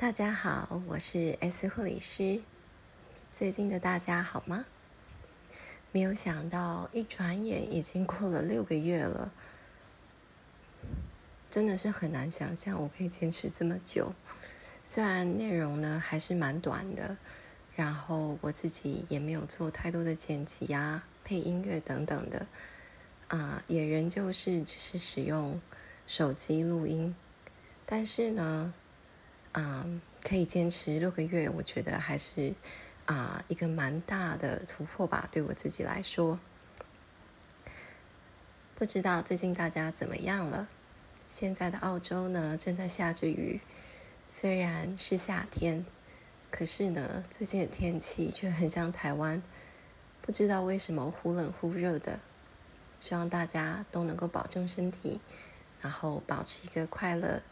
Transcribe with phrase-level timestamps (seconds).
[0.00, 2.40] 大家好，我是 S 护理师。
[3.32, 4.64] 最近的大家好吗？
[5.90, 9.32] 没有想到，一转眼已经过了六个月了，
[11.50, 14.12] 真的是很难想象我可以坚持这么久。
[14.84, 17.16] 虽然内容呢还是蛮短的，
[17.74, 22.46] 然后我自己也没有做太多的剪辑啊、配音乐等等的，
[23.26, 25.60] 啊，也仍旧是只是使用
[26.06, 27.16] 手机录音，
[27.84, 28.72] 但是呢。
[29.52, 32.54] 嗯，可以坚持六个月，我觉得还是
[33.06, 36.38] 啊一个蛮大的突破吧，对我自己来说。
[38.74, 40.68] 不知道最近大家怎么样了？
[41.26, 43.60] 现在的澳洲呢正在下着雨，
[44.26, 45.84] 虽然是夏天，
[46.50, 49.42] 可是呢最近的天气却很像台湾，
[50.22, 52.20] 不知道为什么忽冷忽热的。
[53.00, 55.20] 希望大家都能够保重身体，
[55.80, 57.42] 然后保持一个快乐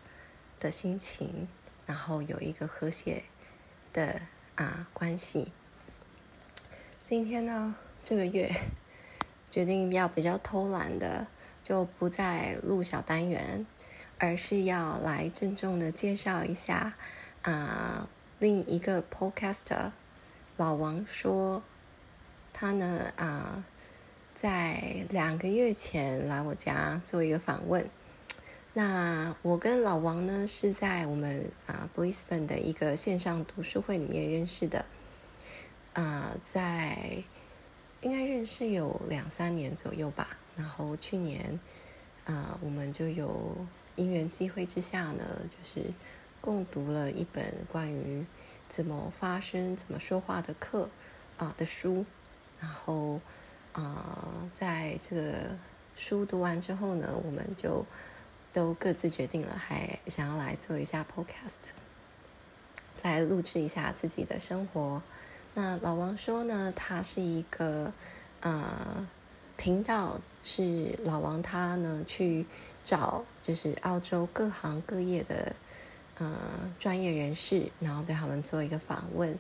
[0.59, 1.49] 的心情。
[1.87, 3.23] 然后有一个和谐
[3.93, 4.21] 的
[4.57, 5.53] 啊关系。
[7.03, 8.51] 今天呢，这个月
[9.51, 11.29] 决定要比较偷懒的，
[11.63, 13.65] 就不再录小单元，
[14.19, 16.95] 而是要来郑重的介绍一下
[17.43, 19.93] 啊另一个 podcaster
[20.57, 21.63] 老王说，
[22.53, 23.65] 他呢啊
[24.35, 27.89] 在两个月前来我家做一个访问。
[28.79, 34.85] 那我跟老王呢是在我们啊 Brisbane 的一个线上读书会里面认识的，
[35.95, 37.25] 啊，在
[38.03, 40.37] 应该认识有两三年左右吧。
[40.57, 41.59] 然后去年
[42.27, 43.57] 啊，我们就有
[43.95, 45.91] 因缘机会之下呢，就是
[46.43, 48.27] 共读了一本关于
[48.69, 50.91] 怎么发声、怎么说话的课
[51.39, 52.05] 啊的书。
[52.61, 53.23] 然后
[53.73, 55.57] 啊，在这个
[55.95, 57.83] 书读完之后呢，我们就。
[58.57, 61.69] 都各自决定了，还想要来做一下 podcast，
[63.03, 65.03] 来录制一下自己的生活。
[65.53, 67.93] 那老王说呢，他是一个
[68.41, 69.07] 呃
[69.59, 72.47] 频道，是老王他呢去
[72.83, 75.55] 找就是澳洲各行各业的
[76.17, 76.35] 呃
[76.79, 79.39] 专业人士，然后对他们做一个访问。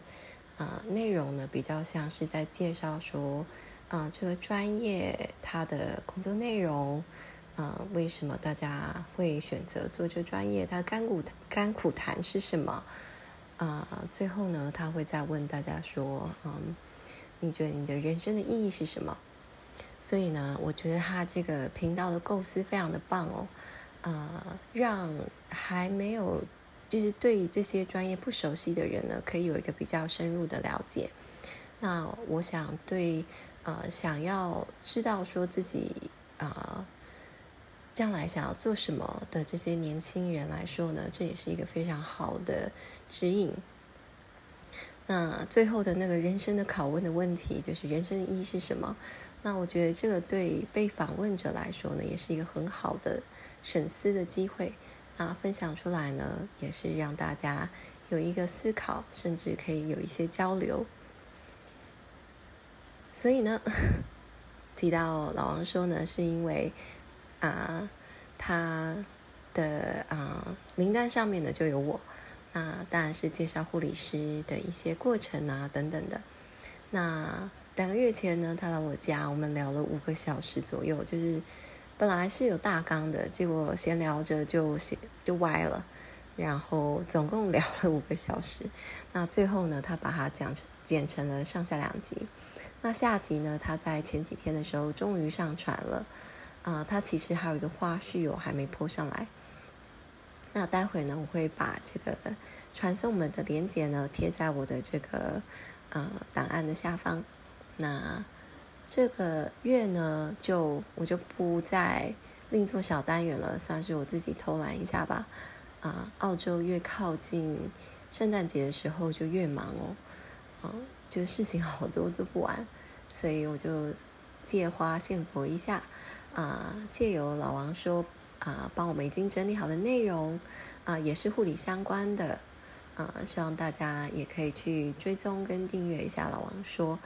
[0.58, 3.46] 啊，内容呢比较像是在介绍说，
[3.88, 7.02] 啊这个专业他的工作内容。
[7.56, 10.66] 呃，为什么大家会选择做这专业？
[10.66, 12.84] 他甘苦甘苦谈是什么？
[13.56, 16.76] 啊，最后呢，他会再问大家说，嗯，
[17.40, 19.16] 你觉得你的人生的意义是什么？
[20.02, 23.48] 所以呢，我觉得他这个频道的构思非常的棒哦，
[24.02, 25.14] 啊，让
[25.48, 26.44] 还没有
[26.90, 31.08] 就是对这些专业不熟悉的人呢，可以有一个比较深入的了解。
[31.80, 33.24] 那我想对
[33.62, 36.86] 呃想要知道说自己啊。
[37.96, 42.70] 将来想要做什么的这些年轻人来说呢，这也是一个非常好的
[43.08, 43.54] 指引。
[45.06, 48.94] 那最后的那个人生的拷问的问题，就是人生的意义是什么？
[49.42, 53.22] 那我觉得这个对被访问者来说呢，也是一个很好的
[53.62, 54.74] 审思的机会。
[55.16, 57.70] 那分享出来呢，也是让大家
[58.10, 60.84] 有一个思考，甚至可以有一些交流。
[63.10, 63.62] 所以呢，
[64.76, 66.74] 提到老王说呢，是因为。
[67.40, 67.88] 啊，
[68.38, 68.96] 他
[69.54, 72.00] 的啊名单上面呢就有我，
[72.52, 76.20] 那当然是介绍护理师的一些过程啊等等的。
[76.90, 81.42] 那两个月前呢，他来我家，我们聊了五个小时左右，就是
[81.98, 85.84] 本来是有大纲的，结果闲聊着就写就歪了，
[86.36, 88.70] 然后总共聊了五个小时。
[89.12, 92.26] 那最后呢，他把它讲成剪成了上下两集。
[92.82, 96.06] 那下集呢，他在前几天的时候终于上传了。
[96.66, 99.28] 啊，它其实还有一个花絮哦，还没铺上来。
[100.52, 102.18] 那待会呢，我会把这个
[102.74, 105.40] 传送门的连接呢贴在我的这个
[105.90, 107.22] 呃档案的下方。
[107.76, 108.24] 那
[108.88, 112.12] 这个月呢，就我就不再
[112.50, 115.28] 另做小单元了，算是我自己偷懒一下吧。
[115.82, 117.70] 啊，澳洲越靠近
[118.10, 119.94] 圣诞节的时候就越忙哦，
[120.64, 120.72] 嗯，
[121.08, 122.66] 就事情好多做不完，
[123.08, 123.92] 所以我就
[124.42, 125.80] 借花献佛一下。
[126.36, 128.04] 啊，借由老王说
[128.40, 130.38] 啊，帮我们已经整理好的内容
[130.84, 132.38] 啊，也是护理相关的
[132.94, 136.98] 啊，希望大家也可以去追踪跟订阅一下老王说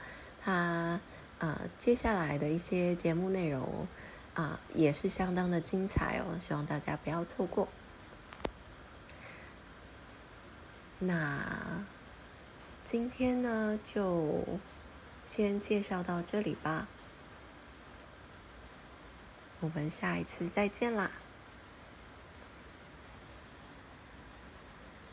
[0.43, 0.99] 他
[1.39, 3.87] 啊，接下来的一些节目内容
[4.33, 7.69] 啊，也是相当的精彩哦，希望大家不要错过。
[10.99, 11.85] 那
[12.83, 14.43] 今天呢，就
[15.25, 16.89] 先介绍到这里吧。
[19.61, 21.11] 我们下一次再见啦！